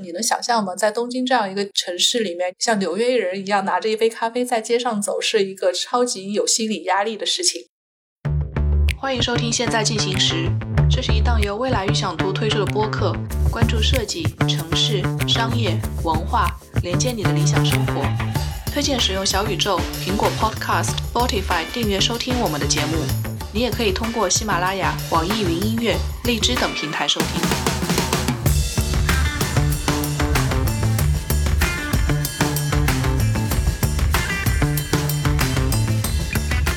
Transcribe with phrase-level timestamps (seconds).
[0.00, 0.76] 你能想象吗？
[0.76, 7.62] 在东京这样一个城市里面，像纽约人一样拿着一杯咖啡在街上走，是一个超级有心理压力的事情。
[9.00, 10.34] 欢迎收听《现在进行时》，
[10.90, 13.12] 这是一档由未来预想图推出的播客，
[13.50, 16.46] 关注设计、城市、商业、文化，
[16.82, 18.02] 连接你的理想生活。
[18.72, 22.96] 推荐使用小宇宙、苹果 Podcast、Spotify 订阅收听我们的节目。
[23.52, 27.77] 你也可以通过喜马拉雅、网易云音乐、荔枝等平台收听。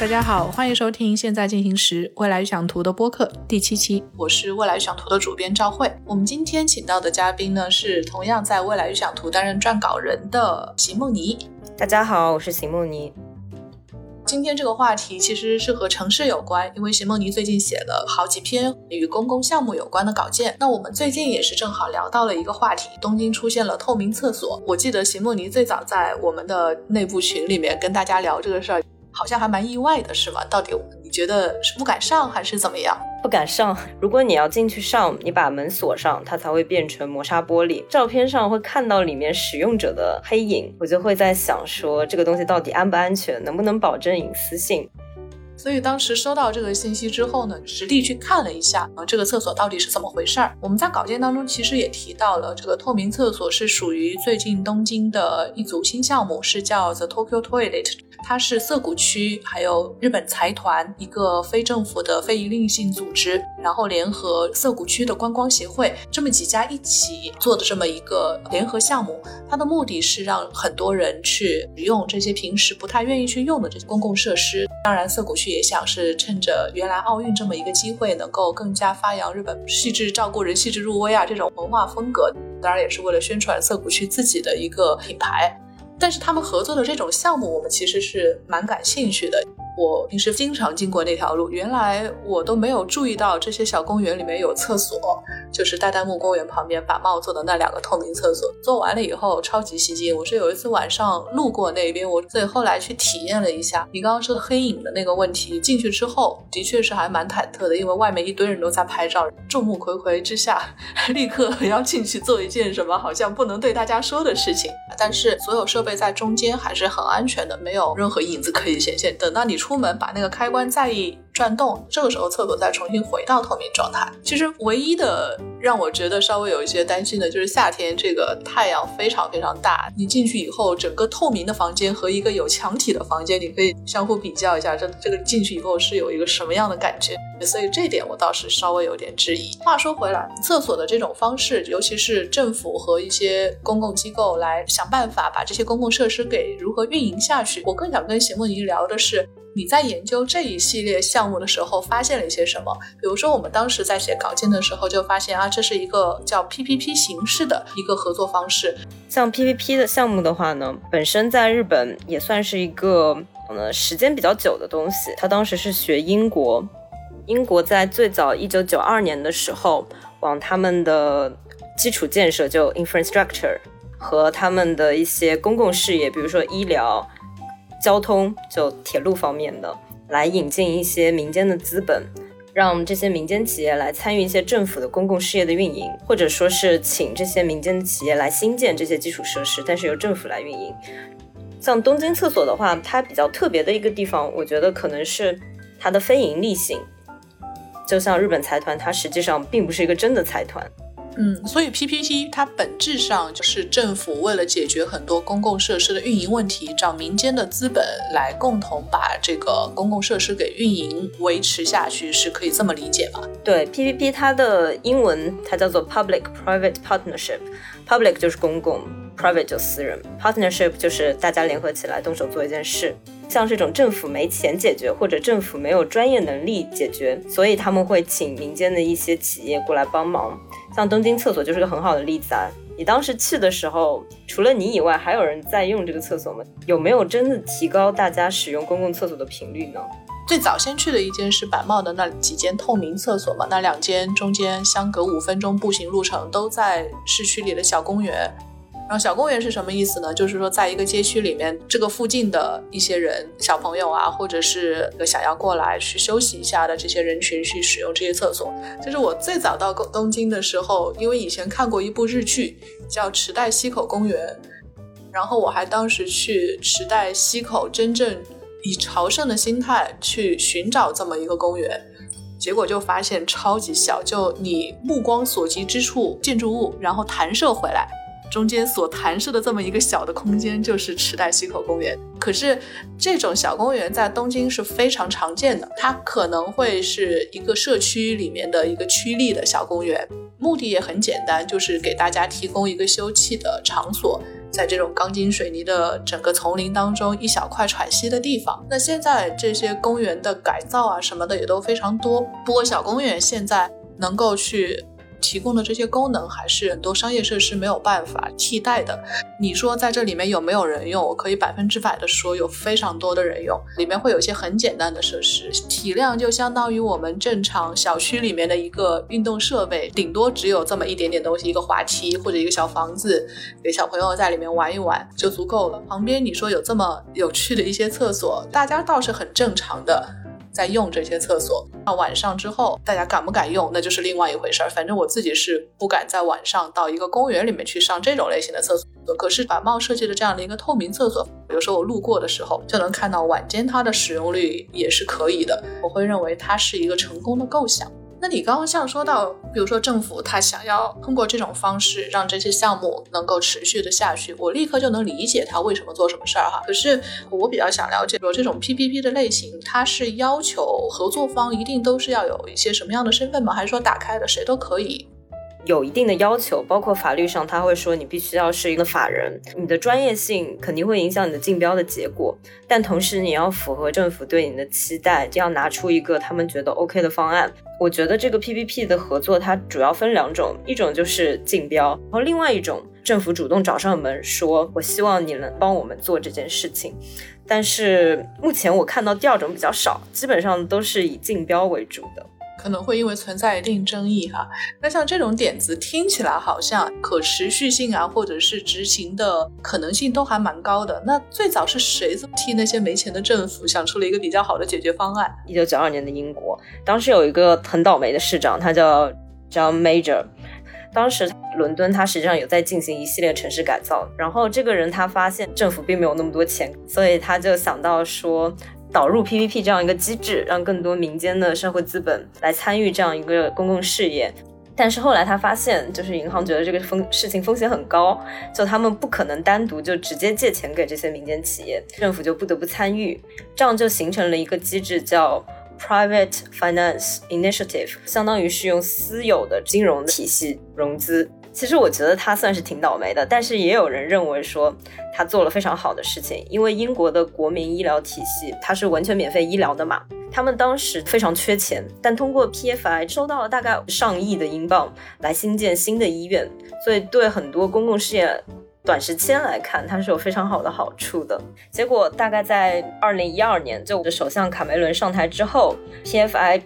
[0.01, 5.93] 大家好，欢迎收听《现在进行时未来预想图》的播客第七期，我是未来预想图的主编赵慧。
[6.07, 11.37] 我们今天请到的嘉宾呢，是同样在未来预想图担任撰稿人的席梦妮。
[11.77, 13.13] 大家好，我是席梦妮。
[14.25, 20.55] 今天这个话题其实是和城市有关，因为席梦妮最近写了好几篇与公共项目有关的稿件。
[20.59, 24.59] 那我们最近也是正好聊到了一个话题，东京出现了透明厕所。
[24.65, 28.81] 我记得席梦妮最早在我们的内部群里面跟大家聊这个事儿。
[29.11, 30.43] 好像还蛮意外的，是吗？
[30.49, 30.73] 到底
[31.03, 32.97] 你觉得是不敢上还是怎么样？
[33.21, 33.77] 不敢上。
[34.01, 37.85] 如果你要进去上，你把门锁上，它才会变成磨砂玻璃。
[37.87, 44.89] 照片上会看到里面使用者的黑影，我就会在想说，这个东西到底安不安全，能不能保证隐私性？
[45.57, 50.55] 所以当时收到这个信息之后呢，实地去看了一下啊，这个厕所到底是怎么回事儿？
[50.59, 57.99] 我们在稿件当中其实也提到了，这个透明厕所是属于最近东京的一组新项目，是叫 The Tokyo Toilet。
[58.23, 69.21] 它是涩谷区还有日本财团一个非政府的非营利性组织，然后联合涩谷区的观光协会这么几家一起做的这么一个联合项目。
[69.49, 74.67] 它的目的是让很多人去使用这些平时不太愿意去用的这些公共设施。
[74.83, 82.33] 当然，涩谷区也想是趁着原来奥运这么一个机会，能够更加发扬日本细致照顾人、细致入微啊这种文化风格。
[82.61, 85.55] 当然，也是为了宣传涩谷区自己的一个品牌。
[86.01, 89.41] 但是他们合作的这种项目，我们其实是蛮感兴趣的。
[89.77, 94.99] 我平时经常经过那条路，原来我都没有注意到这些小公园里面有厕所，
[95.51, 100.15] 就是代代木公园旁边把帽做的那两个透明厕所，做完了以后超级吸睛。
[100.15, 103.87] 我是有一次晚上路过那边，我所以后来去体验了一下。
[103.93, 110.61] 你刚刚说的黑影的那个问题，进去之后的确是还蛮忐忑的，因为外面一堆人都在拍照，众目睽睽之下，
[111.13, 114.69] 立刻要进去做一件什么好像不能对大家说的事情。
[114.97, 119.17] 但是所有设备在中间还是很安全的，没有任何影子可以显现。
[119.17, 124.11] 等到你出门，把那个开关再一转动，这个时候厕所再重新回到透明状态。
[124.23, 137.15] 其实唯一的让我觉得稍微有一些担心的就是夏天这个太阳非常非常大，你进去以后，整个透明的房间和一个有墙体的房间，你可以相互比较一下，这这个进去以后是有一个什么样的感觉。
[137.41, 139.57] 所以这点我倒是稍微有点质疑。
[139.61, 149.27] 话说回来，厕所的这种方式，尤其是政府和一些公共机构来想办法把这些公共设施给如何运营下去，我更想跟席梦怡聊的是。
[149.53, 152.75] 你在研究这一系列项项目的时候，发现了一些什么？
[152.99, 158.75] 比如说，我们当时在写稿件的时候，就发现啊，这是一个叫 PPP 形式的一个合作方式。
[159.07, 163.15] 像 PPP 的项目的话呢，本身在日本也算是一个
[163.49, 165.13] 呃时间比较久的东西。
[165.15, 166.67] 他当时是学英国，
[167.27, 169.85] 英国在最早一九九二年的时候，
[170.21, 171.31] 往他们的
[171.77, 173.59] 基础建设就 infrastructure
[173.99, 177.07] 和他们的一些公共事业，比如说医疗。
[177.83, 179.75] 交通就铁路方面的，
[180.11, 182.03] 来引进一些民间的资本，
[182.53, 190.71] 让这些民间企业来参与一些政府的公共事业的运营，或者说是请这些民间的企业来新建这些基础设施，但是由政府来运营。
[191.59, 195.39] 像东京厕所的话，它比较特别的一个地方，我觉得可能是
[195.79, 196.79] 它的非盈利性。
[197.87, 200.65] 就像日本财团，它实际上并不是一个真的财团。
[201.17, 207.83] 嗯，所以 PPT 它本质上就是政府为了解决很多公共设施的运营问题，找民间的资本
[208.13, 213.27] 来共同把这个公共设施给运营维持下去，是可以这么理解吗？
[213.43, 218.81] 对，PPP 它的英文它叫做 Public Private Partnership，Public 就是公共
[219.17, 222.95] ，Private 就私人，Partnership 就是大家联合起来动手做一件事。
[223.27, 230.37] 像这种政府没钱解决，或者政府没有专业能力解决，所以他们会请民间的一些企业过来帮忙。
[230.75, 232.47] 像东京厕所就是个很好的例子啊！
[232.77, 236.43] 你当时去的时候，除了你以外，还有人在用这个厕所吗？
[236.65, 239.79] 有没有真的提高大家使用公共厕所的频率呢？
[240.27, 248.31] 最早先去的一间是板茂的那几间透明厕所嘛，那两间中间相隔五分钟步行路程，都在市区里的小公园。
[248.91, 250.13] 然后小公园是什么意思呢？
[250.13, 258.53] 就是说，在一个街区里面，这个附近的一些人，小朋友啊，或者是想要过来去休息一下的这些人群，去使用这些厕所。
[258.83, 262.59] 就是我最早到东京的时候，因为以前看过一部日剧，
[262.89, 264.37] 叫《池袋西口公园》，
[265.13, 268.21] 然后我还当时去池袋西口，真正
[268.61, 271.81] 以朝圣的心态去寻找这么一个公园。
[272.37, 277.87] 结果就发现超级小，就你目光所及之处建筑物，然后弹射回来，
[278.31, 281.99] 中间所弹射的这么一个小的空间就是池袋西口公园。
[282.17, 282.57] 可是
[282.97, 290.07] 这种小公园在东京是非常常见的，它可能会是一个社区里面的一个区立的小公园，
[290.37, 294.21] 目的也很简单，就是给大家提供一个休憩的场所。
[294.49, 298.65] 在这种钢筋水泥的整个丛林当中，一小块喘息的地方。
[298.69, 302.21] 那现在这些公园的改造啊什么的也都非常多。
[302.45, 304.85] 不过小公园现在能够去。
[305.21, 308.99] 提供的这些功能还是很多商业设施没有办法替代的。
[309.39, 311.01] 你说在这里面有没有人用？
[311.03, 313.59] 我可以百分之百的说，有非常多的人用。
[313.77, 323.27] 里面会有一些很简单的设施，体量就相当于我们正常小区里面的一个运动设备，顶多只有这么一点点东西，一个滑梯或者一个小房子，
[323.63, 325.79] 给小朋友在里面玩一玩就足够了。
[325.87, 330.20] 旁边你说有这么有趣的一些厕所，大家倒是很正常的。
[330.51, 334.69] 在用这些厕所，那晚上之后，大家敢不敢用，那就是另外一回事儿。
[334.69, 338.85] 反正我自己是不敢在晚上到一个公园里面去上这种类型的厕所。
[339.17, 345.63] 可是板帽设计的这样的一个透明厕所，有时候我路过的时候就能看到晚间它的使用率也是可以的。
[345.81, 347.91] 我会认为它是一个成功的构想。
[348.21, 356.61] 那你刚刚像说到，比如说政府他想要通过这种方式让这些项目能够持续的下去，我立刻就能理解他为什么做什么事儿哈。
[356.67, 357.01] 可是
[357.31, 363.53] 我比较想了解，比如这种 PPP 的类型，它是要求合作方一定都是要有一些什么样的身份吗？
[363.53, 365.07] 还是说打开的谁都可以？
[365.65, 372.37] 有一定的要求，包括法律上，他会说你必须要是一个法人，你的专业性肯定会影响你的竞标的结果，
[372.67, 377.51] 但同时你要符合政府对你的期待，要拿出一个他们觉得 OK 的方案。
[377.79, 386.95] 我觉得这个 PPP 的合作它主要分两种，一种就是竞标，然后另外一种政府主动找上门说，我希望你能帮我们做这件事情。
[387.47, 392.25] 但是目前我看到第二种比较少，基本上都是以竞标为主的。
[392.61, 394.47] 可能会因为存在一定争议哈，
[394.81, 401.01] 那像这种点子听起来好像可持续性啊，或者是执行的可能性都还蛮高的。
[401.05, 405.33] 那最早是谁替那些没钱的政府想出了一个比较好的解决方案？
[405.47, 409.11] 一九九二年的英国，当时有一个很倒霉的市长，他叫
[409.49, 410.23] John Major。
[410.93, 418.53] 当时伦敦他实际上有在进行一系列城市改造，然后这个人他发现政府并没有那么多钱，所以他就想到说。
[418.91, 424.33] 导入 PPP 这样一个机制，让更多民间的社会资本来参与这样一个公共事业。
[424.75, 428.19] 但是后来他发现，就是银行觉得这个风事情风险很高，
[428.55, 433.21] 就他们不可能单独就直接借钱给这些民间企业，政府就不得不参与，
[433.55, 435.45] 这样就形成了一个机制，叫
[435.79, 441.29] Private Finance Initiative，相当于是用私有的金融体系融资。
[441.53, 444.73] 其实我觉得他算是挺倒霉的，但是也有人认为说
[445.13, 450.01] 他做了非常好的事情，因为英国的国民医疗体系它是完全免费医疗的嘛，
[450.31, 456.49] 他们当时非常缺钱，但通过 PFI 收到了大概上亿的英镑来新建新的医院，
[456.85, 458.43] 所以对很多公共事业
[458.83, 461.39] 短时间来看它是有非常好的好处的。
[461.69, 465.75] 结果大概在二零一二年，就首相卡梅伦上台之后
[466.05, 466.61] ，PFI。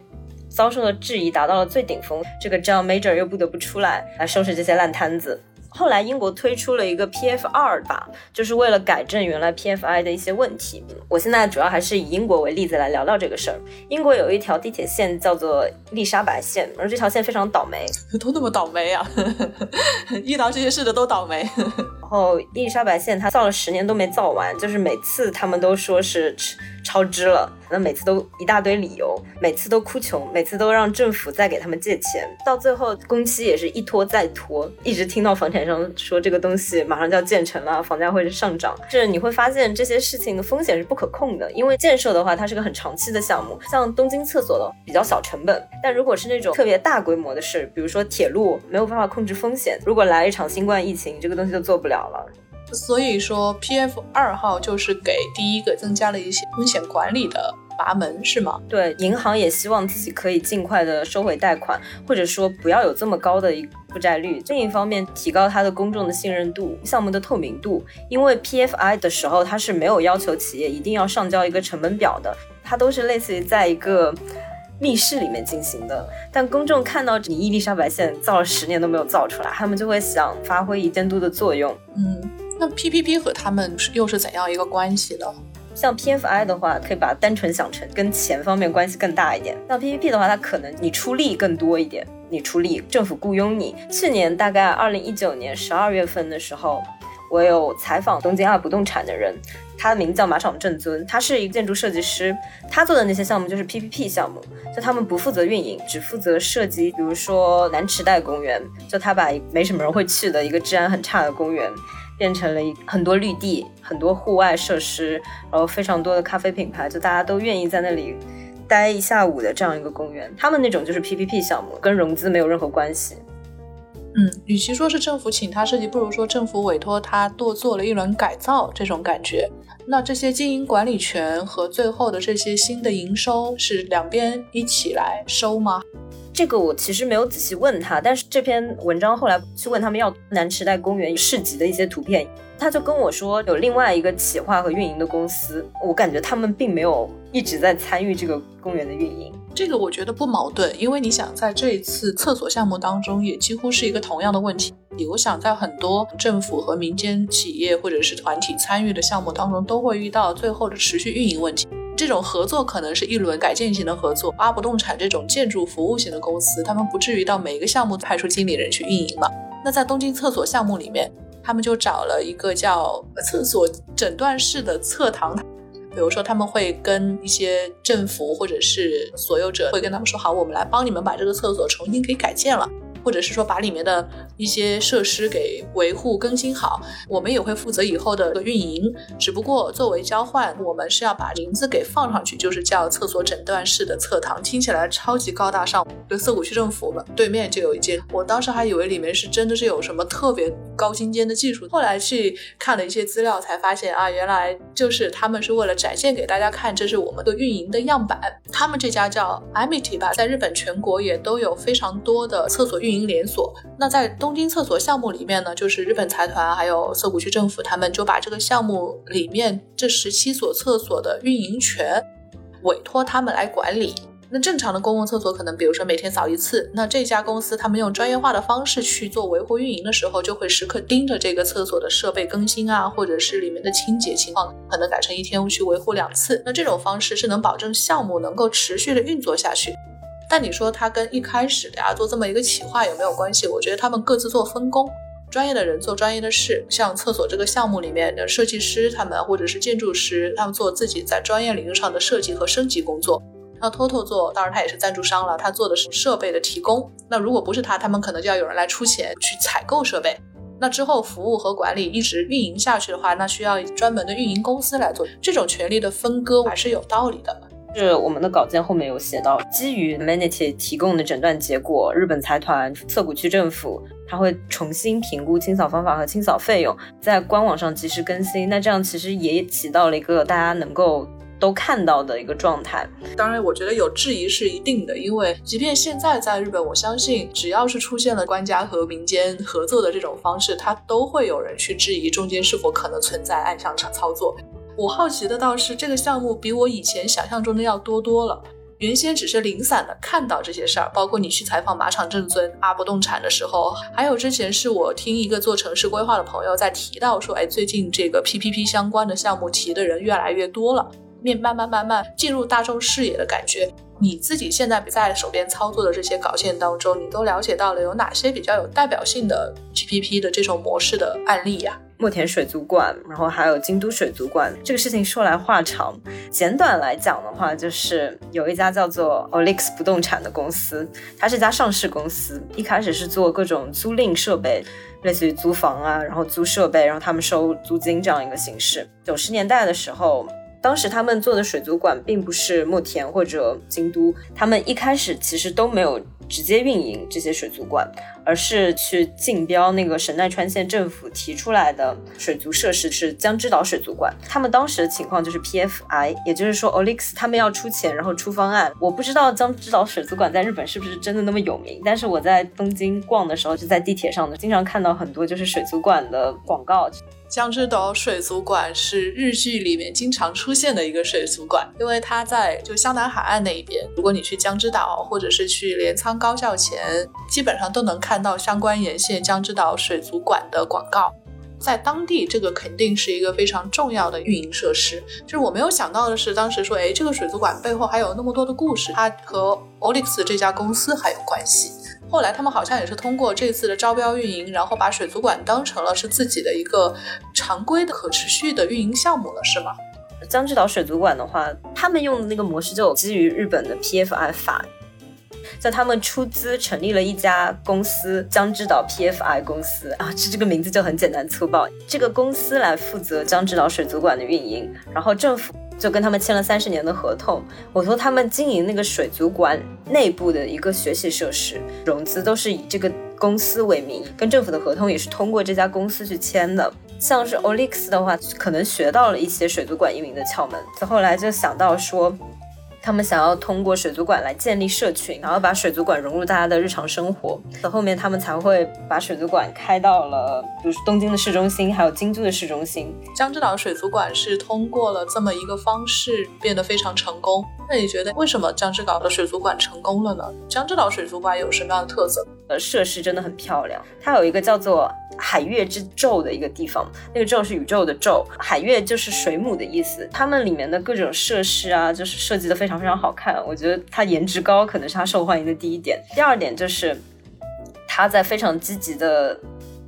[0.56, 5.42] 遭受的质疑达到了最顶峰，这个 John Major 又不得不出来来收拾这些烂摊子。
[5.68, 10.82] 后来英国推出了一个 PF 二吧，就是为了改正原来 PFI 的一些问题。
[11.10, 13.60] 我现在主要还是以英国为例子来聊聊这个事儿。
[13.90, 17.86] 英国有一条地铁线叫做伊丽莎白线，而这条线非常倒霉，
[18.18, 19.06] 都那么倒霉啊！
[20.24, 21.46] 遇到这些事的都倒霉。
[22.02, 26.34] 然后伊丽莎白线它造了十年都没造完，就是每次他们都说是
[26.86, 27.52] 超支了。
[27.68, 38.76] 那每次都一大堆理由，每次都哭穷，每次都让政府再给他们借钱，到最后工期也是一拖再拖，一直听到房产商说这个东西马上就要建成了，房价会是上涨。
[38.88, 52.32] 是你会发现这些事情的风险是不可控的，因为建设的话它是个很长期的项目，像东京厕所的比较小成本，但如果是那种特别大规模的事，比如说铁路没有办法控制风险，如果来一场新冠疫情，这个东西就做不了了。
[52.72, 58.60] 所以说，PF 二号就是给第一个增加了一些风险管理的阀门，是吗？
[58.68, 64.42] 对，银行也希望自己可以尽快的收回贷款，或者说不要有这么高的一负债率。
[64.48, 67.84] 另一方面，提高它的公众的信任度、项目的透明度。
[68.10, 74.14] 因为 PFI 的时候，它是没有要求企业一定要上交一个成本表的，它都是类似于在一个。
[74.78, 76.06] 密室里面进行的。
[76.34, 81.74] 但公众看到你伊丽莎白线造了十年都没有造出来，他们就会想发挥一监督的作用。
[81.96, 82.22] 嗯，
[82.58, 85.26] 那 PPP 和他们是又是怎样一个关系呢？
[85.74, 89.58] 像 PFI 的话，可以把单纯想成跟钱方面关系更大一点。
[89.68, 93.76] 像 PPP 的话，它可能你出力更多一点，你出力，政府雇佣你。
[93.92, 96.82] 去年大概二零一九年十二月份的时候，
[97.30, 99.36] 我有采访东京二不动产的人，
[99.78, 102.34] 他的名字叫马场正尊，他是一个建筑设计师，
[102.72, 104.42] 他做的那些项目就是 PPP 项目，
[104.74, 106.90] 就他们不负责运营，只负责设计。
[106.92, 111.70] 比如说南池袋公园，就他把没什么人会去的一个治安很差的公园。
[112.18, 118.16] 变成了一很多绿地，很多户外设施，然后非常多的咖啡品牌，就大家都愿意在那里
[118.68, 120.34] 待一下午的这样一个公园。
[120.38, 123.16] 他们那种就是 PPP 项目，跟融资没有任何关系。
[124.18, 129.50] 嗯，与其说是政府请他设计，不如说政府委托他多做了一轮改造，这种感觉。
[129.86, 135.82] 那这些经营管理权和最后的这些新的营收是两边一起来收吗？
[136.36, 142.28] 这个我其实没有仔细问他，但是这篇文章后来去问他们要南池袋公园市集的一些图片，
[142.60, 149.32] 他就跟我说有另外一个企划和运营的公司，我感觉他们并没有一直在参与这个公园的运营。
[149.54, 154.74] 这个我觉得不矛盾，因为你想在这一次厕所项目当中，也几乎是一个同样的问题。
[155.10, 161.66] 我想在很多政府和民间企业或者是团体参与的项目当中，都会遇到最后的持续运营问题。
[161.96, 169.30] 这种合作可能是一轮改建型的合作，阿不动产这种建筑服务型的公司，他们不至于到每一个项目派出经理人去运营嘛。
[169.64, 171.10] 那在东京厕所项目里面，
[171.42, 175.36] 他们就找了一个叫厕所诊断室的侧堂，
[175.92, 182.70] 比如说他们会跟一些政府或者是所有者会跟他们说好，我们来帮你们把这个厕所重新给改建了。
[183.06, 188.92] 或者是说把里面的一些设施给维护更新好，我们也会负责以后的运营。
[189.20, 195.86] 只不过作为交换，我们是要把名字给放上去，就是叫厕所诊断室的侧堂，听起来超级高大上。
[196.10, 208.20] 就涩谷区政府对面就有一间，我当时还以为里面是真的是有什么特别高精尖的技术，后来去看了一些资料才发现啊，原来就是他们是为了展现给大家看，这是我们的运营的样板。
[208.52, 212.95] 他们这家叫 Amity 吧，在日本全国也都有非常多的厕所运。
[213.04, 222.02] 连锁，那在东京厕所项目里面呢，就是日本财团还有涩谷区政府，他们就把这个项目里面这十七所厕所的运营权
[222.64, 223.94] 委托他们来管理。
[224.28, 236.42] 那正常的公共厕所可能，比如说每天扫一次，那这家公司他们用专业化的方式去做维护运营的时候，就会时刻盯着这个厕所的设备更新啊，或者是里面的清洁情况，可能改成一天去维护两次。
[236.44, 239.72] 那这种方式是能保证项目能够持续的运作下去。
[240.38, 243.48] 但你说他跟一开始的呀做这么一个企划有没有关系？
[243.48, 244.86] 我觉得他们各自做分工，
[245.32, 246.66] 专业的人做专业的事。
[246.70, 253.24] 像厕所这个项目里面的设计师，他们或者是建筑师，他们做自己在专业领域上的设计和升级工作。
[253.62, 256.92] 那 Toto 做，当然他也是赞助商了，他做的是设备的提供。
[257.10, 260.18] 那如果不是他，他们可能就要有人来出钱去采购设备。
[260.60, 265.08] 那之后服务和管理一直运营下去的话，那需要专门的运营公司来做。
[265.22, 267.42] 这种权利的分割还是有道理的。
[267.76, 278.48] 是我们的稿件后面有写到，基于 Manity 提供的诊断结果，日本财团涩谷区政府他会重新评估清扫方法和清扫费用，在官网上及时更新。
[278.48, 281.06] 那这样其实也起到了一个大家能够
[281.38, 282.88] 都看到的一个状态。
[283.18, 294.34] 当然，我觉得有质疑是一定的，因为即便现在在日本，我相信只要是出现了官家和民间合作的这种方式，它都会有人去质疑中间是否可能存在暗箱操作。
[294.78, 298.44] 我好奇的倒是这个项目比我以前想象中的要多多了。
[298.80, 310.92] 原先只是零散的看到这些事儿，包括你去采访马场正尊阿不动产的时候，还有之前是我听一个做城市规划的朋友在提到说，哎，最近这个 PPP 相关的项目提的人越来越多了，
[311.22, 313.74] 面慢慢慢慢进入大众视野的感觉。
[314.02, 321.80] 你自己现在在手边操作的这些稿件当中，你都了解到了有哪些比较有代表性的 PPP 的这种模式的案例呀？
[322.06, 324.54] 墨田水族馆，然后还有京都水族馆。
[324.64, 334.64] 这个事情说来话长，简短来讲的话，就是有一家叫做 Olix 不动产的公司，它是一家上市公司，一开始是做各种租赁设备，
[335.02, 338.88] 类似于租房啊，然后租设备，然后他们收租金这样一个形式。
[339.04, 340.28] 九十年代的时候。
[340.62, 347.88] 当时他们做的水族馆并不是墨田或者京都，他们一开始其实都没有直接运营这些水族馆，
[348.26, 354.14] 而是去竞标那个神奈川县政府提出来的水族设施是江之岛水族馆。
[354.28, 358.72] 他们当时的情况就是 PFI，也就是说 Olix 他们要出钱，然后出方案。
[358.80, 366.90] 我不知道江之岛水族馆在日本是不是真的那么有名，但是我在东京逛的时候，就在地铁上呢，经常看到很多就是水族馆的广告。
[367.28, 373.84] 江之岛水族馆是日剧里面经常出现的一个水族馆，因为它在就湘南海岸那一边。
[373.96, 376.80] 如果你去江之岛，或者是去镰仓高校前，
[377.28, 381.14] 基本上都能看看到相关沿线江之岛水族馆的广告。
[381.60, 385.04] 在当地，这个肯定是一个非常重要的运营设施。
[385.26, 391.74] 就是我没有想到的是，当时说，哎，这个水族馆背后还有那么多的故事，它和 Olix 这家公司还有关系。
[392.10, 396.96] 后来他们好像也是通过这次的招标运营，然后把水族馆当成了是自己的一个
[397.34, 399.76] 常规的可持续的运营项目了，是吗？
[400.30, 404.64] 江之岛水族馆的话，他们用的那个模式就基于日本的 PFI 法，
[405.60, 411.68] 在他们出资成立了一家公司——江之岛 PFI 公司啊，这这个名字就很简单粗暴。
[411.88, 415.54] 这个公司来负责江之岛水族馆的运营，然后政府。
[415.78, 422.90] 就跟他们签了三十年的合同，我说他们经营那个水族馆内部的一个学习设施，融资都是以这个
[423.20, 426.74] 公司为名，跟政府的合同也是通过这家公司去签的。
[426.98, 432.18] 像是 Olix 的话，可能学到了一些水族馆运营的窍门，后来就想到说。
[432.86, 437.42] 他们想要通过水族馆来建立社群，然后把水族馆融入大家的日常生活。
[437.60, 442.96] 到后面他们才会把水族馆开到了，比如东京的市中心，还有京都的市中心。
[443.16, 447.44] 江之岛水族馆是通过了这么一个方式变得非常成功。
[447.68, 450.24] 那你觉得为什么江之岛的水族馆成功了呢？
[450.48, 452.24] 江之岛水族馆有什么样的特色？
[452.48, 453.82] 呃，设施真的很漂亮。
[454.00, 454.88] 它有一个叫做
[455.18, 460.08] 海月之宙的一个地方，那个宙是宇宙的宙，海月就是水母的意思。
[460.14, 463.44] 它们里面的各种设施啊，就是设计的非常非常好看。
[463.48, 466.02] 我觉得它颜值高，可能是它受欢迎的第一点。
[466.14, 466.96] 第二点就是
[467.88, 469.40] 他在非常积极的。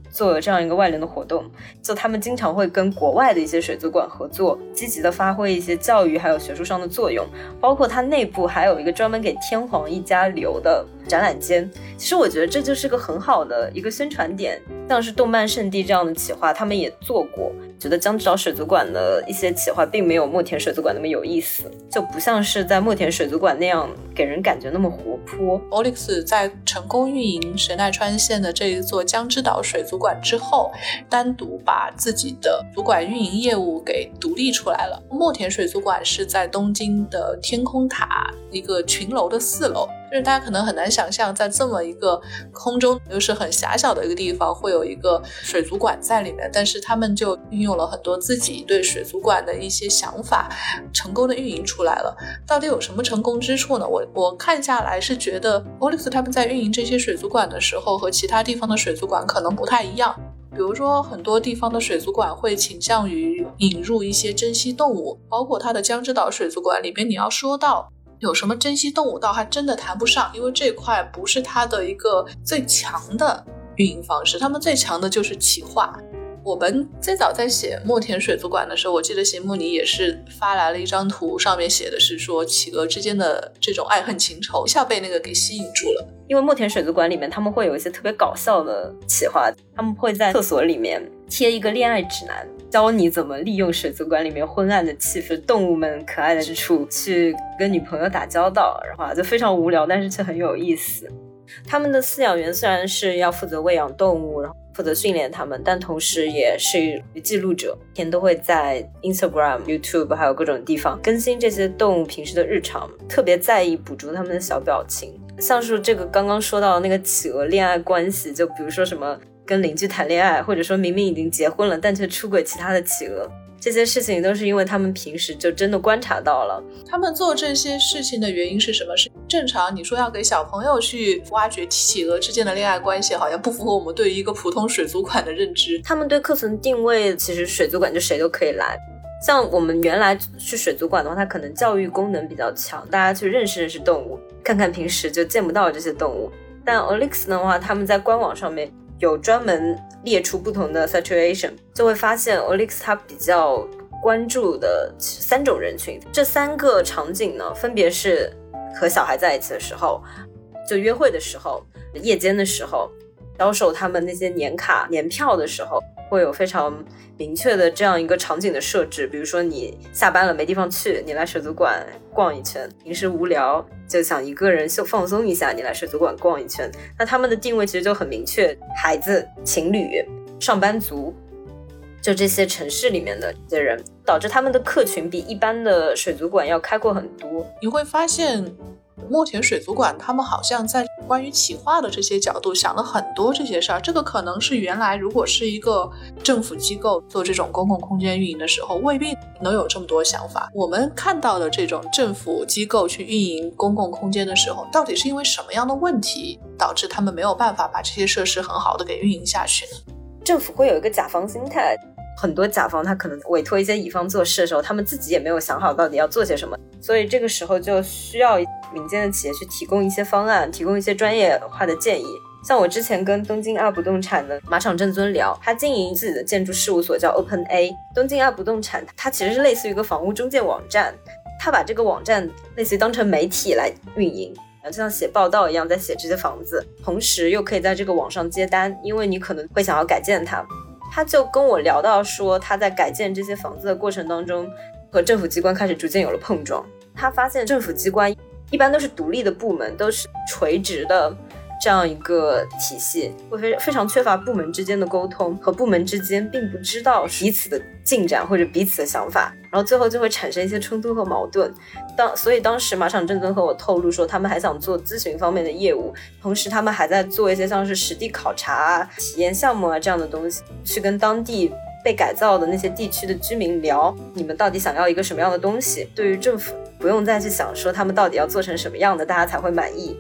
[0.09, 1.45] 做这样一个外联的活动，
[1.79, 7.23] 就他们经常会跟国外的一些水族馆合作，积极的发挥一些教育还有学术上的作用。
[7.61, 11.69] 包括他内部还有一个专门给天皇一家留的展览间。
[11.97, 17.51] 其实我觉得这就是个很好的一个宣传点，像是动漫圣地这样的企划，他们也做过。
[17.79, 25.61] 觉得江之岛水族馆的一些企划并没有墨田水族馆那么有意思，就不像是在墨田水族馆那样给人感觉那么活泼。
[25.69, 30.71] Olix 在成功运营神奈川县的这一座江之岛水族馆之后，
[31.07, 34.99] 单独把自己的主管运营业务给独立出来了。
[35.11, 39.87] 墨田水族馆是在东京的天空塔一个群楼的四楼。
[40.09, 42.19] 就是大家可能很难想象，在这么一个
[42.53, 46.49] 空中又是很狭小的一个地方，会有一个水族馆在里面。
[46.53, 50.49] 但是他们就运用了很多自己对水族馆的一些想法，
[50.93, 52.15] 成功的运营出来了。
[52.47, 53.87] 到底有什么成功之处呢？
[53.87, 60.15] 我我看下来是觉得，Olix 他们在运营这些水族馆的时候，和其他地方的水族馆可能不太一样。
[60.51, 67.91] 比如说，很多地方的水族馆会倾向于引入一些珍稀动物，包括它的江之岛水族馆里边，你要说到。
[68.19, 75.95] 有什么珍稀动物倒还真的谈不上，因为这块不是它的一个最强的运营方式，他们最强的就是企划。
[76.43, 86.07] 我们最早在写墨田水族馆的时候，我记得席木尼也是发来了一张图，上面写的是说企鹅之间的这种爱恨情仇，一下被那个给吸引住了。
[86.27, 92.47] 因为墨田水族馆里面他们会有一些特别搞笑的企划，他们会在厕所里面贴一个恋爱指南。
[92.69, 101.07] 教你怎么利用水族馆里面昏暗的气氛、动物们可爱的之处去跟女朋友打交道，然后就非常无聊，但是却很有意思。
[101.65, 119.17] 他们的饲养员虽然是要负责喂养动物，然后负责训练他们，但同时也是记录者，每天都会在 Instagram、YouTube 还有各种地方更新这些动物平时的日常，特别在意捕捉他们的小表情，像是这个刚刚说到的那个企鹅恋爱关系，就比如说什么。
[119.47, 123.27] 跟邻居谈恋爱，或者说明明已经结婚了，但却出轨其他的企鹅，
[123.59, 126.61] 这些事情都是因为他们平时就真的观察到了。
[126.85, 128.95] 他们做这些事情的原因是什么？
[128.97, 129.73] 是正常？
[129.73, 135.81] 你说要给小朋友去挖掘企鹅之间的恋爱关系，好像不符合我们对于一个普通水族馆的认知。
[135.81, 138.77] 他们对课程定位，其实水族馆就谁都可以来。
[139.25, 146.29] 像我们原来去水族馆的话，它可能教育功能比较强，大家去认识认识动物，看看平时就见不到这些动物。
[146.63, 148.71] 但 Olix 的话，他们在官网上面。
[148.99, 153.67] 有专门列出不同的 situation，就会发现 Olix 他比较
[154.01, 155.99] 关注的三种人群。
[156.11, 158.31] 这三个场景呢，分别是
[158.75, 160.01] 和小孩在一起的时候，
[160.67, 162.89] 就约会的时候，夜间的时候，
[163.37, 165.79] 销售他们那些年卡、年票的时候，
[166.09, 166.83] 会有非常
[167.17, 169.07] 明确的这样一个场景的设置。
[169.07, 176.71] 比如说，你下班了没地方去，你来水族馆逛一圈；平时无聊就想一个人就放松一下，你来水族馆逛一圈。
[176.97, 179.87] 那他们的定位其实就很明确：孩子、情侣、
[180.39, 181.13] 上班族。
[181.99, 187.45] 就这些城市里面的这些人，导致他们的客群比一般的水族馆要开阔很多。
[187.61, 188.45] 你会发现，
[189.09, 193.79] 墨田水族馆他们好像在关于企划的这些角度想了很多这些事儿。
[193.79, 195.89] 这个可能是原来如果是一个
[196.23, 200.49] 政府机构做这种公共空间运营的时候，未必能有这么多想法。
[200.53, 209.93] 我们看到的这种政府机构去运营公共空间的时候，到底是因为什么样的问题导致他们没有办法把这些设施很好的给运营下去呢？
[210.25, 211.77] 政府会有一个甲方心态。
[212.17, 218.37] 很多甲方他可能委托一些乙方做事的时候，他们自己也没有想好到底要做些什么，所以这个时候就需要
[218.73, 222.05] 民间的企业去提供一些方案，提供一些专业化的建议。
[222.43, 227.71] 像我之前跟东京二不动产的马场正尊聊，他经营自己的建筑事务所叫 Open A。
[227.93, 230.95] 东京二不动产它其实是类似于一个房屋中介网站，
[231.39, 234.33] 他把这个网站类似于当成媒体来运营，
[234.65, 240.45] 就像写报道一样在写这些房子，同时又可以在这个网上接单，因为你可能会想要改建它。
[240.97, 244.51] 他就跟我聊到说，他在改建这些房子的过程当中，
[244.91, 246.65] 和政府机关开始逐渐有了碰撞。
[246.95, 248.11] 他发现政府机关
[248.49, 251.15] 一般都是独立的部门，都是垂直的。
[251.59, 261.51] 这样一个体系会非非常缺乏部门之间的沟通，和部门之间并不知道彼此的进展或者彼此的想法，然后最后就会产生一些冲突和矛盾。
[261.95, 271.51] 当所以当时马场正尊和我透露说，他们还想做咨询方面的业务，同时他们还在做一些像是实地考察啊、体验项目啊这样的东西，去跟当地
[271.83, 275.89] 被改造的那些地区的居民聊，你们到底想要一个什么样的东西？
[275.95, 279.97] 对于政府，不用再去想说他们到底要做成什么样的，大家才会满意。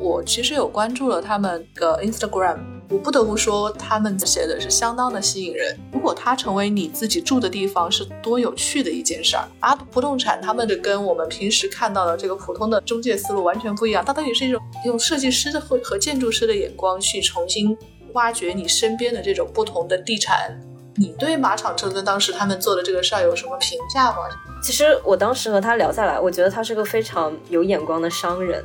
[0.00, 2.58] 我其实有关注了他们的 Instagram，
[2.90, 5.78] 我不得不说他们写的是相当的吸引人。
[5.92, 9.44] 如果它成为你自己住的地方，是多有趣的一件事儿。
[9.60, 17.76] 啊，不动产他们的跟我们平时看到的这个普通的中介思路完全不一样，它到底是一种用设计师的和和建筑师的眼光去重新
[18.12, 20.60] 挖掘你身边的这种不同的地产。
[20.96, 24.18] 你对马场正尊当时他们做的这个事儿有什么评价吗？
[24.62, 28.64] 其实我当时和他聊下来，我觉得他是个非常有眼光的商人。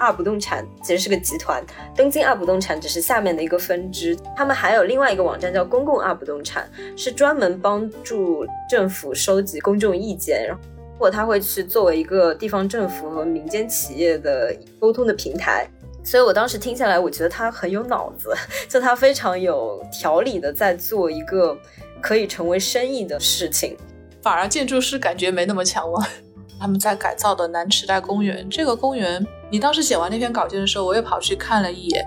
[0.00, 1.62] 二不动产其实是个集团，
[1.94, 4.16] 东京二不动产只是下面的一个分支。
[4.34, 10.62] 他们还有另外一个网站叫公共二不动产，是专门帮助政府收集公众意见，然后
[10.98, 15.68] 或他会去作为一个地方政府和民间企业的沟通的平台。
[16.02, 18.34] 所以我当时听下来，我觉得他很有脑子，
[18.66, 21.54] 就他非常有条理的在做一个
[22.00, 23.76] 可以成为生意的事情。
[24.22, 26.06] 反而建筑师感觉没那么强了。
[26.60, 32.04] 他们在改造的南池袋公园，这个公园，你当时写完那篇稿件的时候，我也跑去看了一眼，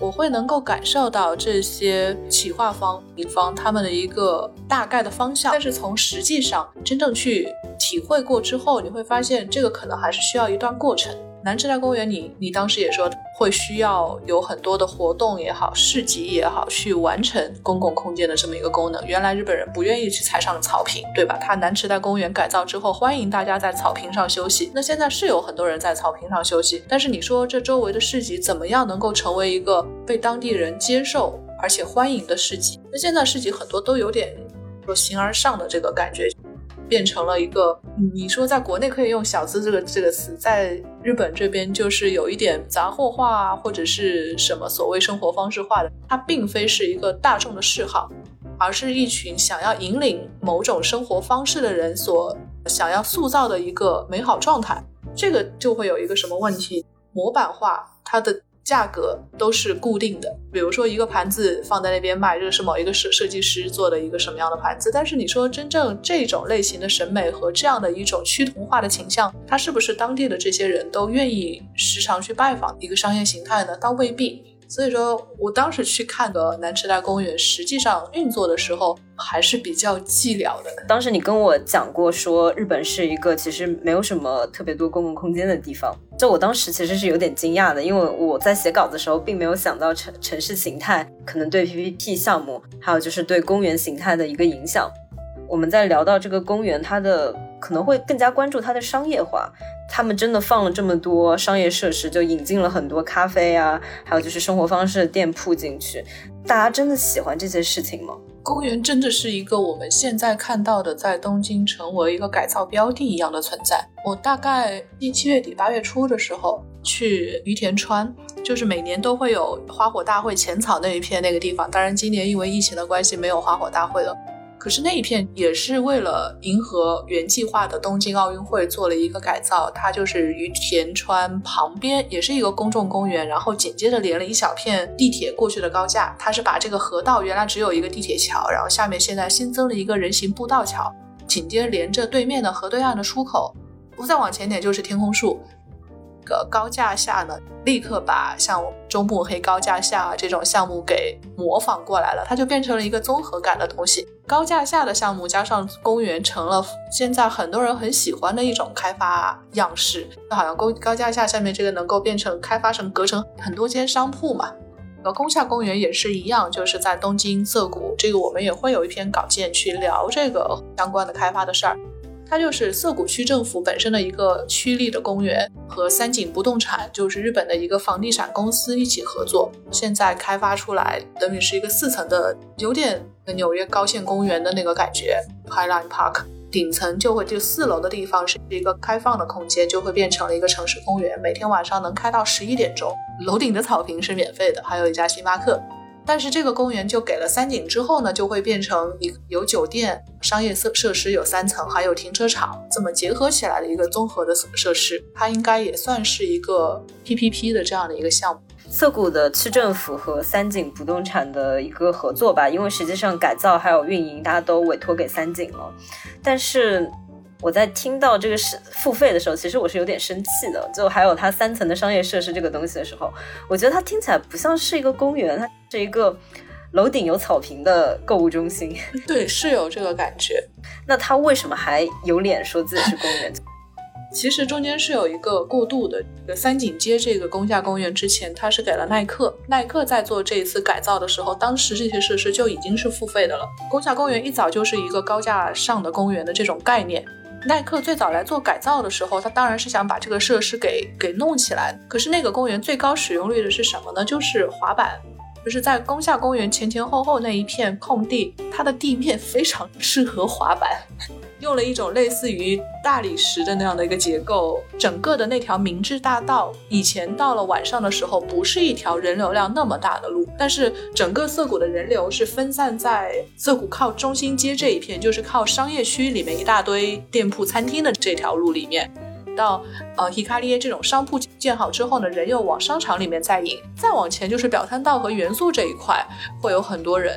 [0.00, 11.12] 我会能够感受到这些企划方、乙方他们的一个大概的方向，但是从实际上真正去体会过之后，你会发现这个可能还是需要一段过程。
[11.44, 19.00] 南池袋公园，你你当时也说会需要有很多的活动也好，市集也好，去完成公共空间的这么一个功能。
[19.06, 21.38] 原来日本人不愿意去踩上草坪，对吧？
[21.40, 24.72] 它南池袋公园改造之后，欢迎大家在草坪上休息。
[24.74, 32.80] 那现在是有很多人在草坪上休息，但是你说这周围的市集怎么样能够成为一个被当地人接受而且欢迎的市集？
[32.90, 34.36] 那现在市集很多都有点
[34.84, 36.28] 说形而上的这个感觉。
[36.88, 37.78] 变成了一个，
[38.14, 48.08] 你说在国内可以用“小资”这个这个词，在日本这边就是有一点杂货化或者是什么所谓生活方式化的，它并非是一个大众的嗜好，
[48.58, 54.82] 而是一群想要引领某种生活方式的人所想要塑造的一个美好状态。
[55.14, 56.84] 这个就会有一个什么问题？
[57.12, 58.40] 模板化，它的。
[58.68, 64.90] 价格都是固定的，比如说一个盘子放在那边卖，这个是某一个设设计师做的一个什么样的盘子。
[64.92, 73.74] 但是你说真正这种类型的审美和这样的一种趋同化的倾向，它是不是当地的这些人都愿意时常去拜访一个商业形态呢？
[73.78, 74.44] 倒未必。
[74.68, 80.70] 所以说我当时去看的南池袋公园，实际上运作的时候还是比较寂寥的。
[80.86, 85.96] 当时你跟我讲过，说日本是一个其实没有什么特别多公共空间的地方。
[86.18, 94.90] 就我当时其实是有点惊讶的，因为我在写稿子的时候，并没有想到城城市形态可能对 PPT 项目，还有就是对公园形态的一个影响。
[95.48, 99.50] 我们在聊到这个公园，它的可能会更加关注它的商业化。
[99.88, 106.04] 他们真的放了这么多商业设施，就引进了很多咖啡啊，还有就是生活方式的店铺进去。
[106.46, 108.14] 大家真的喜欢这些事情吗？
[108.42, 113.82] 公园真的是一个我们现在看到的，在东京成为一个改造标的一样的存在。
[114.04, 118.14] 我大概一七月底八月初的时候去于田川。
[118.44, 121.70] 就是每年都会有花火大会浅草那一片那个地方。
[121.70, 124.16] 当然，今年因为疫情的关系没有花火大会了。
[124.58, 136.16] 可是那一片也是为了迎合原计划的东京奥运会做了一个改造，它就是于田川旁边也是一个公众公园，然后紧接着连了一小片地铁过去的高架。
[136.18, 140.92] 它是把这个河道原来只有一个地铁桥，然后下面现在新增了一个人行步道桥，
[141.26, 143.54] 紧接着连着对面的河对岸的出口。
[143.96, 145.40] 不再往前点就是天空树。
[146.24, 154.06] 个高架下呢，立刻把像中目黑高架下这种项目给模仿过来了，它就变成了一个综合感的东西。
[154.28, 156.62] 高架下的项目加上公园，成了
[156.92, 160.06] 现在很多人很喜欢的一种开发样式。
[160.28, 164.52] 就好像高高架下下面这个能够变成开发成隔成很多间商铺嘛。
[165.02, 171.78] 呃，宫下公园也是一样，就是在东京涩谷，这个我们也会有一篇稿件去聊这个相关的开发的事儿。
[172.30, 192.92] 它就是涩谷区政府本身的一个区立的公园，和三井不动产，就是日本的一个房地产公司一起合作，现在开发出来，等于是一个四层的，有点纽约高线公园的那个感觉，Highline Park，顶层就会就四楼的地方是一个开放的空间，就会变成了一个城市公园，每天晚上能开到十一点钟，
[193.26, 195.60] 楼顶的草坪是免费的，还有一家星巴克。
[196.06, 208.40] 但是这个公园就给了三井之后呢，就会变成一有酒店、商业设设施有三层，还有停车场，这么结合起来的一个综合的设施，它应该也算是一个 PPP 的这样的一个项目。
[208.78, 215.74] 涩谷的区政府和三井不动产的一个合作吧，因为实际上改造还有运营，大家都委托给三井了，
[216.22, 216.88] 但是。
[217.40, 220.68] 我在听到这个是付费的时候，其实我是有点生气的。
[220.74, 223.14] 就还有它三层的商业设施这个东西的时候，
[223.48, 226.18] 我觉得它听起来不像是一个公园，它是一个
[226.72, 228.76] 楼顶有草坪的购物中心。
[229.06, 230.42] 对，是有这个感觉。
[230.84, 233.32] 那他为什么还有脸说自己是公园？
[234.12, 236.02] 其实中间是有一个过渡的。
[236.34, 239.36] 三井街这个宫下公园之前，它是给了耐克。
[239.46, 243.44] 耐克在做这一次改造的时候，当时这些设施就已经是付费的了。
[243.70, 247.04] 宫下公园一早就是一个高架上的公园的这种概念。
[247.46, 251.78] 耐克最早来做改造的时候，他当然是想把这个设施给给弄起来。
[251.86, 254.04] 可是那个公园最高使用率的是什么呢？
[254.04, 254.98] 就是滑板，
[255.44, 260.70] 就是在宫下公园前前后后那一片空地，它的地面非常适合滑板。
[261.40, 278.90] 用了一种类似于大理石的那样的一个结构，整个的那条明治大道，以前到了晚上的时候，不是一条人流量那么大的路，但是整个涩谷的人流是分散在涩谷靠中心街这一片，就是靠商业区里面一大堆店铺、餐厅的这条路里面。
[279.38, 279.62] 到
[279.96, 286.04] 呃 Hikari 这种商铺建好之后呢，人又往商场里面再引，再往前就是表参道和元素这一块
[286.42, 287.14] 会有很多人。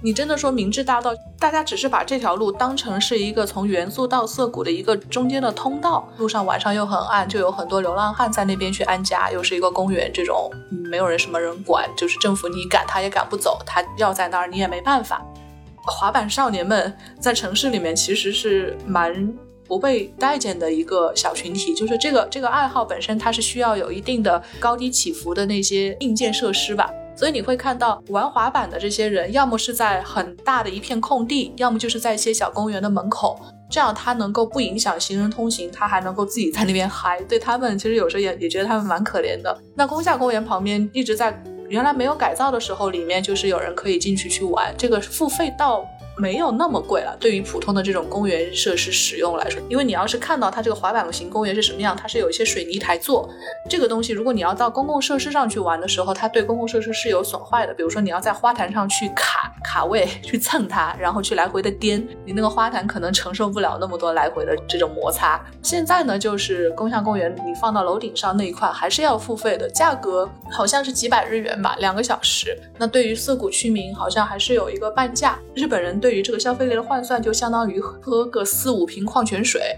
[0.00, 15.24] 你真的说明治大道，大家只是把这条路当成是一个从元素到涩谷的一个中间的通道，路上晚上又很暗，就有很多流浪汉在那边去安家，又是一个公园，这种没有人什么人管，就是政府你赶他也赶不走，他要在那儿你也没办法。
[15.86, 19.34] 滑板少年们在城市里面其实是蛮。
[19.66, 26.90] 不被待见的一个小群体，就是这个这个爱好本身，它是需要有一定的高低起伏的那些硬件设施吧。
[27.16, 37.20] 所以你会看到玩滑板的这些人，要么是在很大的一片空地，要么就是在一些小公园的门口，这样他能够不影响行人通行，他还能够自己在那边嗨。
[37.28, 39.56] 对他们，其实有时候也也觉得他们蛮可怜的。
[39.76, 45.88] 那宫下公园旁边一直在原来没有改造的时候，里面就是有人可以进去去玩，这个付费到。
[46.16, 53.28] 没有那么贵了，对于普通的这种公园设施使用来说，因为你要是看到它这个滑板型公园是什么样，它是有一些水泥台座，
[53.68, 57.74] 这个东西如果你要到公共设施上去玩的时候，它对公共设施是有损坏的。
[57.74, 65.44] 比如说你要在花坛上去卡卡位去蹭它，然后去来回的颠，你那个花坛可能承受不了那么多来回的这种摩擦。
[65.62, 72.56] 现在呢，就是宫下公园，你放到楼顶上那一块还是要付费的，价格好像是几百日元吧，两个小时。
[72.78, 75.36] 那对于涩谷区民，好像还是有一个半价。
[75.56, 76.00] 日本人。
[76.04, 79.74] 对于这个消费类的换算，就相当于喝个四五瓶矿泉水，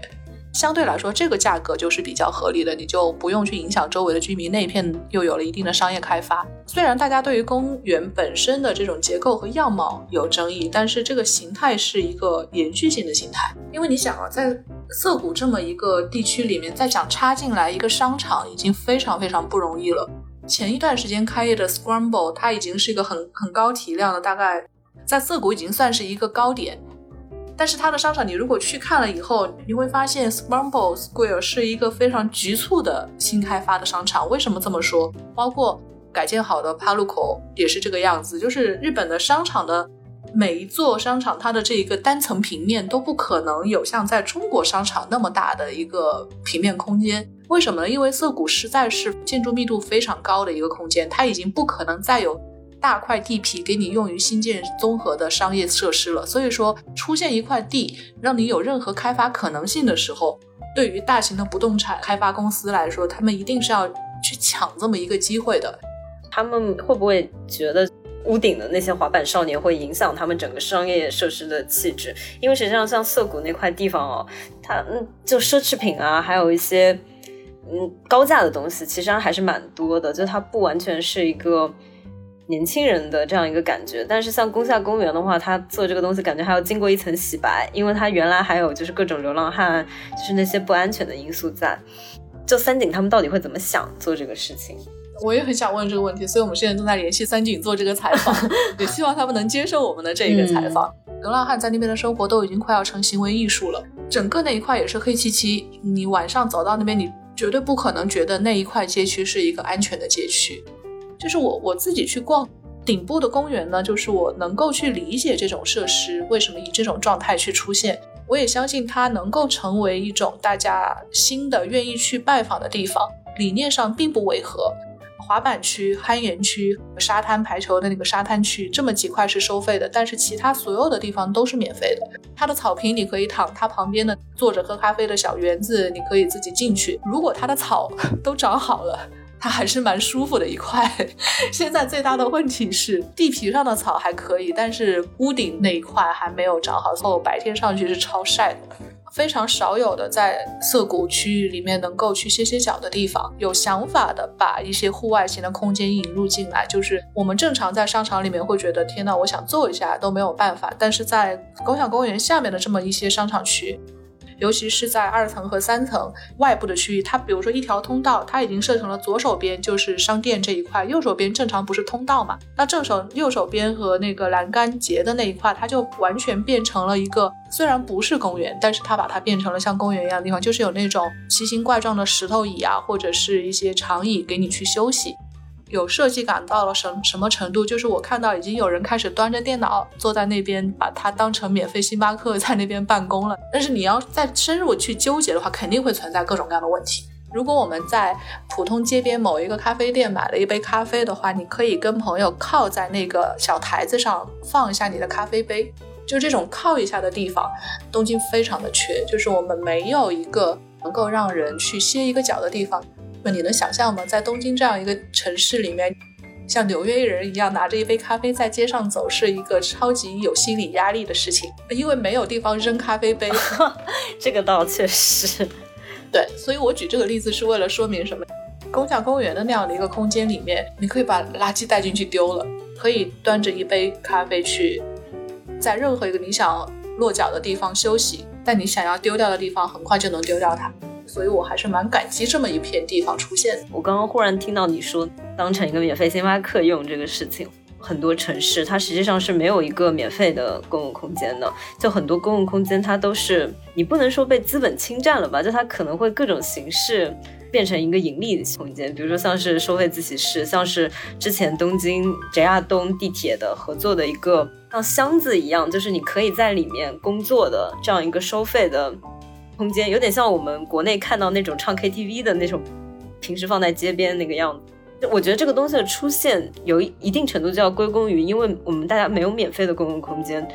[0.53, 4.51] 相对来说，这个价格就是比较合理的，你就不用去影响周围的居民。
[4.51, 6.45] 那一片又有了一定的商业开发。
[6.65, 13.55] 虽然大家对于公园本身的这种结构和样貌有争议，但是这个形态是一个延续性的形态。
[13.71, 14.53] 因为你想啊，在
[14.89, 20.05] 涩谷这么一个地区里面，再想插进来一个商场，已经非常非常不容易了。
[20.45, 24.67] 前一段时间开业的 Scramble，它已经是一个很很高体量的，大概。
[25.07, 26.77] 在涩谷已经算是一个高点，
[27.55, 34.29] 但是它的商场，你如果去看了以后，你会发现 Scramble Square 是一个非常局促的新开发的商场。
[34.29, 35.09] 为什么这么说？
[35.33, 39.89] 包括改建好的 Paluco 也是这个样子，就是日本的商场的
[40.33, 47.25] 每一座商场它的这一个单层平面都不可能有像在中国商场那么大的一个平面空间。
[47.47, 47.89] 为什么呢？
[47.89, 52.37] 因为涩谷实在是建筑密度非常高的一个空间，它已经不可能再有
[52.79, 56.25] 大块地皮给你用于新建综合的商业设施了。
[56.25, 60.39] 所以说，出现一块地让你有任何开发可能性的时候，
[60.75, 65.79] 对于大型的不动产开发公司来说，他们一定是要去抢这么一个机会的。
[66.29, 67.87] 他们会不会觉得？
[68.25, 74.27] 屋顶的那些滑板少年会影响他们整个商业设施的气质，因为实际上像涩谷那块地方哦，
[74.61, 76.91] 它嗯就奢侈品啊，还有一些
[77.71, 81.73] 嗯高价的东西，其实还是蛮多的，就它不完全是一个
[82.47, 84.05] 年轻人的这样一个感觉。
[84.07, 91.77] 但是像宫下公园的话，他做这个东西感觉还要经过一层洗白，因为他原来还有就是各种流浪汉，就是那些不安全的因素在。
[92.45, 94.77] 就三井他们到底会怎么想做这个事情？
[95.21, 98.33] 我也很想问这个问题，所以我们现在正在联系三井做这个采访，
[98.77, 100.93] 也希望他们能接受我们的这一个采访。
[101.21, 110.63] 流浪汉在那边的生活都已经快要成行为艺术了，整个那一块也是黑漆漆，你晚上走到那边，你绝对不可能觉得那一块街区是一个安全的街区。
[111.17, 112.47] 就是我我自己去逛
[112.85, 124.73] 顶部的公园呢，就是我能够去理解这种设施为什么以这种状态去出现，我也相信它能够成为一种大家新的愿意去拜访的地方，理念上并不违和。
[125.19, 132.07] 滑板区、攀岩区、沙滩排球的那个沙滩区，这么几块是收费的，但是其他所有的地方都是免费的。
[132.33, 136.97] 它的草坪你可以躺，它旁边的坐着喝咖啡的小园子你可以自己进去。
[137.03, 137.91] 如果它的草
[138.23, 138.97] 都长好了，
[139.39, 140.89] 它还是蛮舒服的一块。
[141.51, 148.75] 现在最大的问题是地皮上的草还可以，但是屋顶那一块还没有长好，后白天上去是超晒的。
[149.13, 156.67] 非常少有的在涩谷区域里面能够去歇歇脚的地方，有想法的把一些户外型的空间引入进来。
[156.67, 163.79] 就是我们正常在商场里面会觉得，天呐，我想坐一下都没有办法，但是在共享公园下面的这么一些商场区。
[164.37, 172.37] 尤其是在二层和三层外部的区域，它比如说一条通道，它已经设成了左手边就是商店这一块，右手边正常不是通道嘛？
[172.55, 185.15] 那正手右手边和那个栏杆结的那一块，它就完全变成了一个虽然不是公园，但是它把它变成了像公园一样的地方，就是有那种奇形怪状的石头椅啊，或者是一些长椅给你去休息。
[185.69, 187.65] 有设计感到了什什么程度？
[187.65, 193.37] 就是我看到已经有人开始端着电脑坐在那边，把它当成免费星巴克在那边办公了。
[193.51, 197.03] 但是你要再深入去纠结的话，肯定会存在各种各样的问题。
[197.33, 198.15] 如果我们在
[198.49, 205.71] 普通街边某一个咖啡店买了一杯咖啡的话，你可以跟朋友靠在那个小台子上放一下你的咖啡杯，
[206.07, 207.51] 就这种靠一下的地方，
[207.91, 212.81] 东京非常的缺，就是我们没有一个能够让人去歇一个脚的地方。
[213.31, 214.03] 你能想象吗？
[214.05, 215.95] 在东京这样一个城市里面，
[216.47, 223.29] 像纽约人一样拿着一杯咖啡在街上走，是一个超级有心理压力的事情，因为没有地方扔咖啡杯。
[224.19, 225.47] 这个倒确实，
[226.11, 226.27] 对。
[226.37, 228.25] 所以我举这个例子是为了说明什么？
[228.71, 232.45] 公享公园的那样的一个空间里面，你可以把垃圾带进去丢了，
[232.77, 234.83] 可以端着一杯咖啡去，
[235.57, 240.73] 在任何一个你想落脚的地方休息，但你想要丢掉的地方，很快就能丢掉它。
[241.07, 243.65] 所以我还是蛮感激这么一片地方出现。
[243.71, 247.47] 我刚刚忽然听到你说当成一个免费星巴克用这个事情，
[247.79, 257.15] 很多城市它实际上是没有一个免费的公共空间的，就很多公共空间它都是你不能说被资本侵占了吧，就它可能会各种形式
[257.49, 268.93] 变成一个盈利的空间，比如说像是收费自习室，像是之前东京 JR 东地铁的合作的一个像箱子一样，就是你可以在里面工作的这样一个收费的。
[269.57, 272.61] 空间有点像我们国内看到那种唱 KTV 的那种，
[273.19, 274.53] 平时放在街边那个样
[274.99, 275.07] 子。
[275.11, 280.47] 我觉得这个东西的出现有一定程度就要归功于，因为我们大家没有免费的公共空间。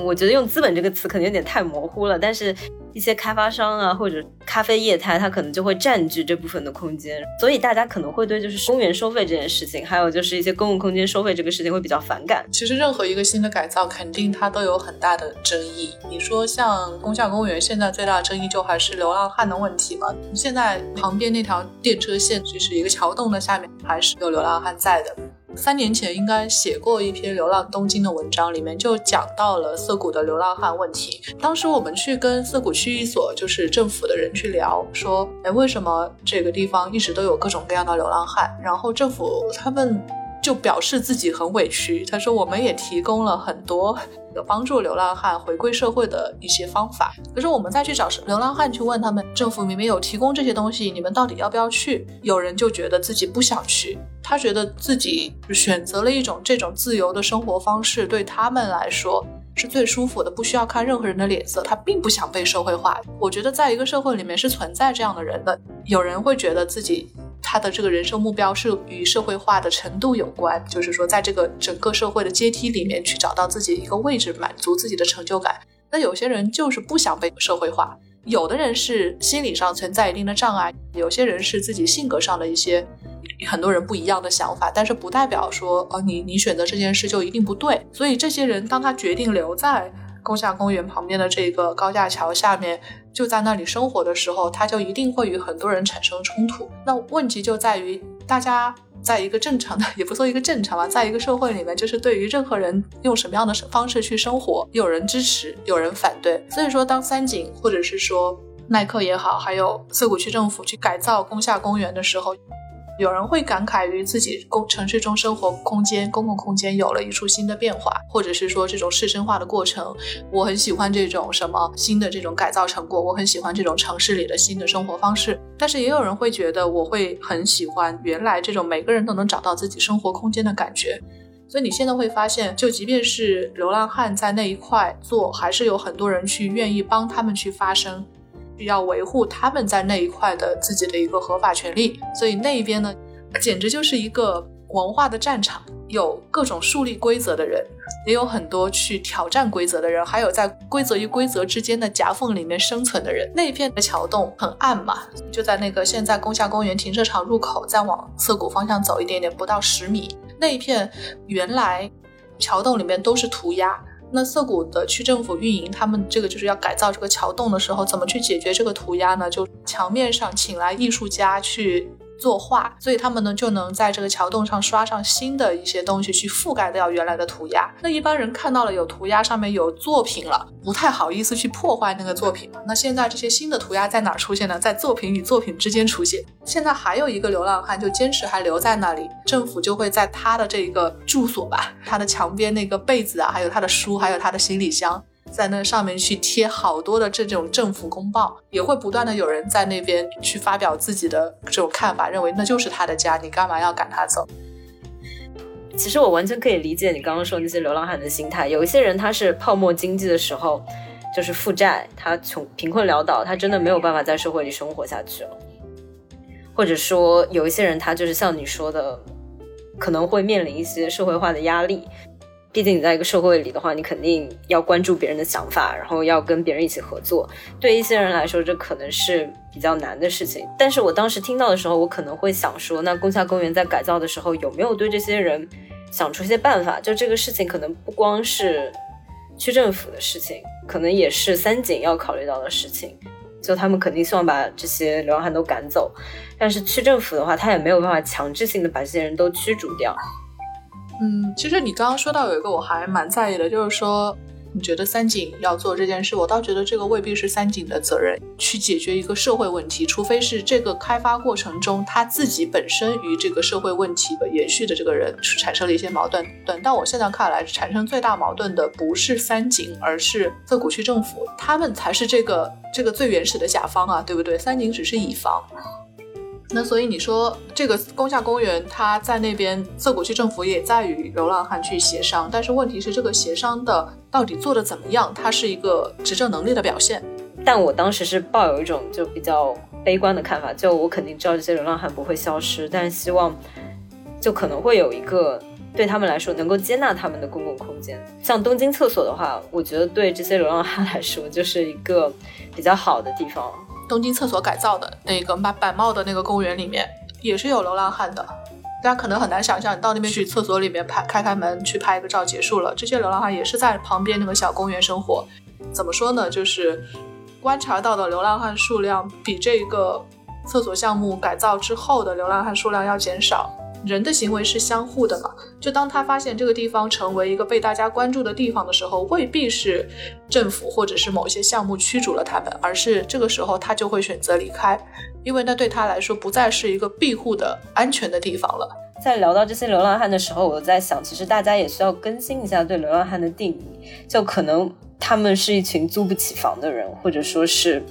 [0.00, 2.54] 我觉得用资本这个词可能有点太模糊了，但是
[2.92, 12.44] 一些开发商啊或者咖啡业态，它可能就会占据这部分的空间，所以大家可能会对就是公园收费这件事情，还有就是一些公共空间收费这个事情会比较反感。
[12.52, 15.94] 其实任何一个新的改造，肯定它都有很大的争议。
[16.08, 20.14] 你说像宫下公园，现在最大的争议就还是流浪汉的问题嘛？
[20.34, 25.16] 现在旁边那条电车线就是一个桥洞的下面，还是有流浪汉在的。
[25.54, 31.20] 三年前应该写过一篇《流浪东京》的文章，里面就讲到了涩谷的流浪汉问题。
[31.40, 38.50] 当时我们去跟涩谷区一所，就是政府的人去聊，说，哎，为什么这个地方一直都有各种各样的流浪汉？
[38.62, 40.02] 然后政府他们
[40.42, 42.04] 就表示自己很委屈。
[42.04, 43.96] 他说：“我们也提供了很多
[44.34, 52.06] 有帮助流浪汉回归社会的一些方法，可是我们再去找流浪汉去问他们，政府明明有提供这些东西，你们到底要不要去？
[52.22, 59.24] 有人就觉得自己不想去，他觉得自己选择了一种这种自由的生活方式，对他们来说
[59.54, 63.00] 是最舒服的，不需要看任何人的脸色，他并不想被社会化。
[63.20, 75.60] 我觉得在一个社会里面是存在这样的人的，有人会觉得自己。”他的这个人生目标是与社会化的程度有关，就是说，在这个整个社会的阶梯里面去找到自己一个位置，满足自己的成就感。
[75.90, 82.86] 那有些人就是不想被社会化，有的人是心理上存在一定的障碍，有些人是自己性格上的一些
[83.46, 87.84] 很多人不一样的想法，但是不代表说，哦，你你选择这件事就一定不对。
[87.92, 89.92] 所以这些人，当他决定留在。
[90.24, 92.80] 宫下公园旁边的这个高架桥下面，
[93.12, 96.68] 就在那里生活的时候，他就一定会与很多人产生冲突。
[96.86, 106.44] 那问题就在于，大家在一个正常的， 也不说一个正常吧，在一个社会里面，就是对于任何人用什么样的方式去生活，有人支持，有人反对。
[106.50, 108.38] 所以说，当三井或者是说
[108.68, 112.34] 耐克也好，还有涩谷区政府去改造宫下公园的时候。
[113.02, 119.92] 有人会感慨于自己公城市中生活空间、公共空间有了一处新的变化，或者是说这种市生化的过程，
[120.30, 125.36] 我很喜欢这种什么新的这种改造成果，我很喜欢这种城市里的新的生活方式。
[125.58, 131.00] 但是也有人会觉得，我会很喜欢原来这种每个人都能找到自己生活空间的感觉。
[131.48, 138.06] 所以你现在会发现，就即便是流浪汉在那一块做，还是有很多人去愿意帮他们去发声。
[138.64, 142.94] 要维护他们在那一块的自己的一个合法权利，所以那一边呢，
[143.40, 147.64] 简直就是一个文化的战场，有各种树立规则的人，
[148.06, 153.30] 也有很多去挑战规则的人，还有在规则与规则之间的夹缝里面生存的人。
[153.34, 155.00] 那一片的桥洞很暗嘛，
[155.30, 160.90] 就在那个现在宫下公园停车场入口，再往涩谷方向走一点点，不到十米，那一片
[161.26, 161.90] 原来
[162.38, 163.78] 桥洞里面都是涂鸦。
[164.12, 169.30] 那涩谷的区政府运营，他们这个就是要改造这个桥洞的时候，怎么去解决这个涂鸦呢？
[169.30, 171.90] 就墙面上请来艺术家去。
[172.22, 177.68] 作画，所以他们呢就能在这个桥洞上刷上新的一些东西，去覆盖掉原来的涂鸦。
[177.82, 182.48] 那一般人看到了有涂鸦，上面有作品了，不太好意思去破坏那个作品。
[182.66, 184.56] 那现在这些新的涂鸦在哪儿出现呢？
[184.58, 186.22] 在作品与作品之间出现。
[186.44, 195.02] 现在还有一个流浪汉就坚持还留在那里，政府就会在他的这个住所吧，他的墙边那个被子啊，还有他的书，还有他的行李箱。
[195.30, 204.26] 在那上面去贴好多的这种政府公报，也会不断的有人在那边去发表自己的这种看法，认为那就是他的家，你干嘛要赶他走？
[205.74, 208.46] 其实我完全可以理解你刚刚说那些流浪汉的心态。
[208.46, 210.62] 有一些人他是泡沫经济的时候
[211.16, 215.30] 就是负债，他穷贫困潦倒，他真的没有办法在社会里生活下去了。
[216.54, 219.00] 或者说有一些人他就是像你说的，
[219.78, 221.88] 可能会面临一些社会化的压力。
[222.52, 227.26] 毕竟你在一个社会里的话，你肯定要关注别人的想法，然后要跟别人一起合作。
[227.58, 230.46] 对一些人来说，这可能是比较难的事情。
[230.58, 235.48] 但是我当时听到的时候，我可能会想说，那宫下公园在改造的时候，有没有对这些人
[235.90, 236.78] 想出一些办法？
[236.78, 238.70] 就这个事情，可能不光是
[239.38, 242.98] 区政府的事情，可能也是三井要考虑到的事情。
[243.42, 245.90] 就他们肯定希望把这些流浪汉都赶走，
[246.38, 249.96] 但是区政府的话，他也没有办法强制性的把这些人都驱逐掉。
[251.02, 254.16] 嗯，其实你刚刚说到有一个我还蛮在意的，就是说
[254.52, 266.24] 你觉得三井要做这件事，我倒觉得这个未必是三井的责任去解决一个社会问题，除非是这个开发过程中他自己本身与这个社会问题的延续的这个人产生了一些矛盾。
[266.62, 274.38] 但我现在看来，产生最大矛盾的不是三井，而是涩谷区政府，他们才是这个这个最原始的甲方啊，对不对？
[274.38, 275.42] 三井只是乙方。
[276.54, 285.12] 那所以你说这个宫下公园，它在那边涩谷区政府也在与流浪汉去协商，但是问题是这个协商的到底做的怎么样？
[285.14, 287.02] 它是一个执政能力的表现。
[287.44, 293.34] 但我当时是抱有一种就比较悲观的看法，就我肯定知道这些流浪汉不会消失，但是希望
[294.20, 295.42] 就可能会有一个
[295.74, 297.98] 对他们来说能够接纳他们的公共空间。
[298.22, 302.12] 像东京厕所的话，我觉得对这些流浪汉来说就是一个
[302.54, 303.50] 比较好的地方。
[303.92, 306.88] 东京厕所改造的那个板板茂的那个公园里面
[307.20, 308.26] 也是有流浪汉的，
[308.82, 315.26] 大家可能很难想象，你到那边去厕所里面拍开开门去拍一个照结束了，这些流浪汉也是在旁边那个小公园生活。
[315.74, 316.30] 怎么说呢？
[316.30, 316.82] 就是
[317.42, 320.02] 观察到的流浪汉数量比这个
[320.46, 323.52] 厕所项目改造之后的流浪汉数量要减少。
[323.84, 325.30] 人的行为是相互的嘛？
[325.60, 329.88] 就当他发现这个地方成为一个被大家关注的地方的时候，未必是
[330.28, 334.78] 政府或者是某些项目驱逐了他们，而是这个时候他就会选择离开，
[335.24, 338.68] 因为那对他来说不再是一个庇护的安全的地方了。
[339.02, 347.82] 在聊到这些流浪汉的时候，我在想，其实大家也需要更新一下对流浪汉的定义，就可能他们是一群租不起房的人，或者说是。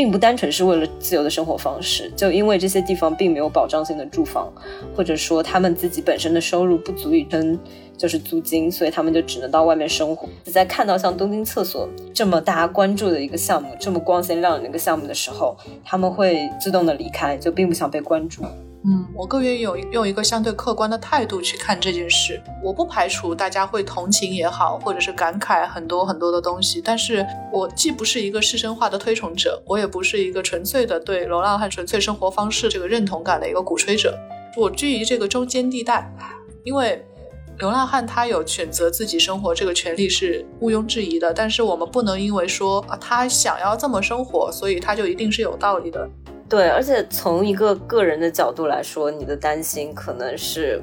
[0.00, 4.50] 并不单纯是为了自由的生活方式，就因为这些地方并没有保障性的住房，
[4.96, 7.58] 或者说他们自己本身的收入不足以撑
[7.98, 10.26] 就是租金，所以他们就只能到外面生活。
[10.46, 18.42] 在看到像东京厕所这么大家关注的一个项目，这么光鲜亮丽的一个项目的时候，他们会自动的离开，就并不想被关注。
[18.82, 22.42] 嗯，我更愿意有用一个相对客观的态度去看这件事。
[22.64, 26.80] 我不排除大家会同情也好，或者是感慨很多很多的东西。
[26.80, 34.18] 但是我既不是一个市生化的推崇者，我也不是一个纯粹的对流浪汉纯粹生活方式这个认同感的一个鼓吹者。
[34.56, 36.10] 我居于这个中间地带，
[36.64, 37.04] 因为
[37.58, 41.34] 流浪汉他有选择自己生活这个权利是毋庸置疑的。
[41.34, 46.08] 但是我们不能因为说啊他想要这么生活，所以他就一定是有道理的。
[46.50, 50.82] 对，而且从一个个人的角度来说，你的担心可能是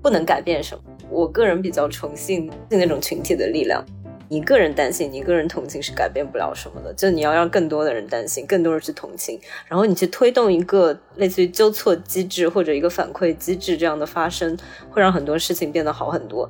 [0.00, 0.84] 不能改变什么。
[1.10, 3.84] 我个人比较崇信那种群体的力量。
[4.28, 6.94] 你个人担心，你个人同情是改变不了什么的。
[6.94, 9.36] 就你要让更多的人担心，更多人去同情，
[9.66, 14.56] 然后你去推动一个类似于纠错机制或者一个反馈机制这样的发生，
[14.88, 16.48] 会让很多事情变得好很多。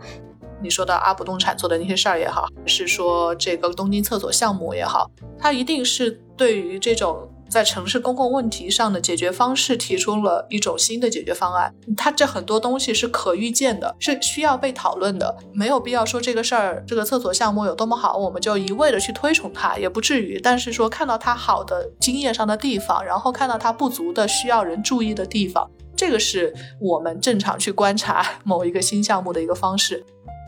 [0.62, 7.26] 你说的阿不动产做的那些事儿也好，是说这个东京厕所项目也好，它一定是对于这种。
[7.50, 20.38] 在城市公共问题上的解决方式提出了一种新的解决方案，它这很多东西是可预见的，是需要被讨论的，没有必要说这个事儿，这个厕所项目有多么好，我们就一味的去推崇它，也不至于。
[20.40, 30.04] 但是说看到它好的经验上的地方，然后看到它不足的需要人注意的地方，这个是我们正常去观察 某一个新项目的一个方式。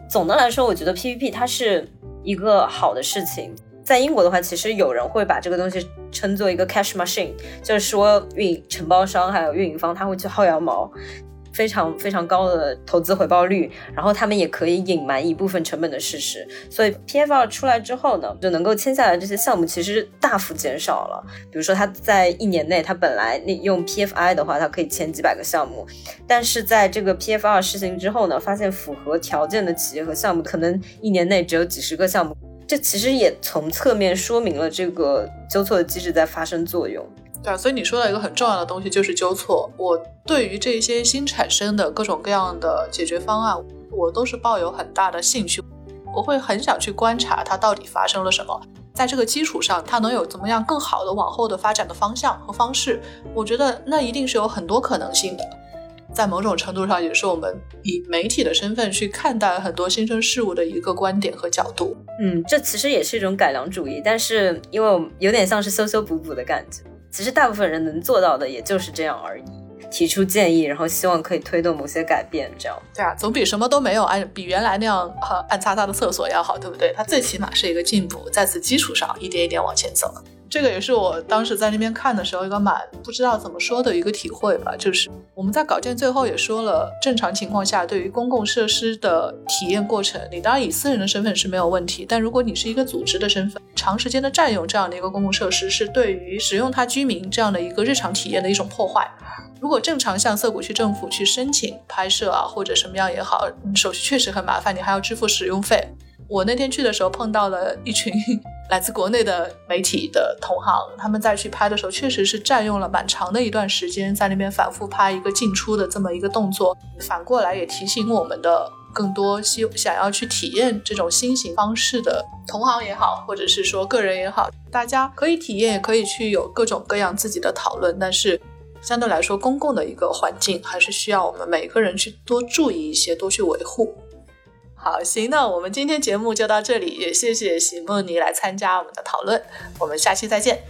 [0.08, 1.88] 总的来说，我觉得 PPP 它是
[2.22, 3.54] 一个好的事情。
[3.92, 7.32] 在英国的话，其实有人会把这个东西称作一个 cash machine，
[7.62, 10.90] 就是说运承包商还有运营方他会去薅羊毛，
[11.52, 16.48] 非常非常高的投资回报率，然后他们也可以隐瞒一部分成本的事实。
[16.70, 21.22] 所以 PFR 出来之后呢，就能够签下来这些项目其实大幅减少了。
[21.50, 25.86] 比如说他在一年内，他本来那用 PFI 的话，他可以签几百个项目，
[26.26, 32.34] 但是在这个 PFR 实行之后呢，发现符合条件的企业和项目可能一年内只有几十个项目。
[32.72, 37.06] 这其实也从侧面说明了这个纠错的机制在发生作用。
[37.42, 39.70] 对啊，所以你说到一个很重要的东西就是纠错。
[39.76, 43.54] 我对于这些新产生的各种各样的解决方案，
[43.90, 45.62] 我都是抱有很大的兴趣。
[46.14, 48.58] 我会很想去观察它到底发生了什么，
[48.94, 53.02] 在这个基础上，它能有怎么样更好的往后的发展的方向和方式？
[53.34, 55.44] 我觉得那一定是有很多可能性的。
[56.14, 61.96] 在某种程度上，也是我们以媒体的身份去看待很多新生事物的一个观点和角度。
[62.20, 66.82] 嗯，这其实也是一种改良主义，但是因为我有点像是修修补补的感觉。
[67.10, 69.44] 其实大部分人能做到的也就是这样而已，
[69.90, 72.78] 提出建议，然后希望可以推动某些改变，这样。
[72.94, 76.92] 对啊，总比什么都没有，按比原来那样哈暗擦擦的厕所要好，对不对？
[76.96, 80.12] 它最起码是一个进步，在此基础上一点一点往前走。
[80.52, 99.10] 这个也是我当时在那边看的时候一个蛮不知道怎么说的一个体会吧，就是我们在稿件最后也说了，正常情况下对于公共设施的体验过程，你当然以私人的身份是没有问题，但如果你是一个组织的身份，长时间的占用这样的一个公共设施，是对于使用它居民这样的一个日常体验的一种破坏。
[99.58, 105.82] 如果正常向涩谷区政府去申请拍摄啊或者什么样也好，手续确实很麻烦，你还要支付使用费。
[106.28, 108.12] 我那天去的时候碰到了一群。
[108.72, 116.74] 来自国内的媒体的同行，他们在去拍的时候，确实是占用了蛮长的一段时间，在那边反复拍一个进出的这么一个动作。
[116.98, 127.94] 反过来也提醒我们的更多希想要去体验这种新型方式的同行也好，或者是说个人也好，大家可以体验，也可以去有各种各样自己的讨论。
[127.98, 128.40] 但是
[128.80, 133.94] 相对来说，公共的一个环境还是需要我们每个人去多注意一些，多去维护。
[134.84, 139.40] 好，行，那我们今天节目就到这里，也谢谢席梦妮来参加我们的讨论，
[139.78, 140.64] 我们下期再见。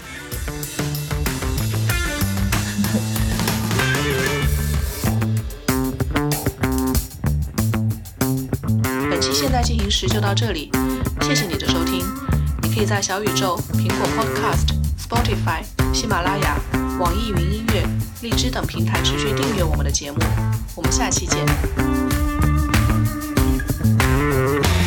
[9.10, 10.70] 本期现在进行时就到这里，
[11.22, 12.04] 谢谢你的收听。
[12.62, 15.62] 你可以在小宇宙、苹果 Podcast、Spotify、
[15.94, 16.60] 喜马拉雅、
[17.00, 17.82] 网易云音乐、
[18.20, 20.18] 荔枝等平台持续订阅我们的节目。
[20.76, 22.11] 我们下期见。
[24.32, 24.81] Mm-hmm.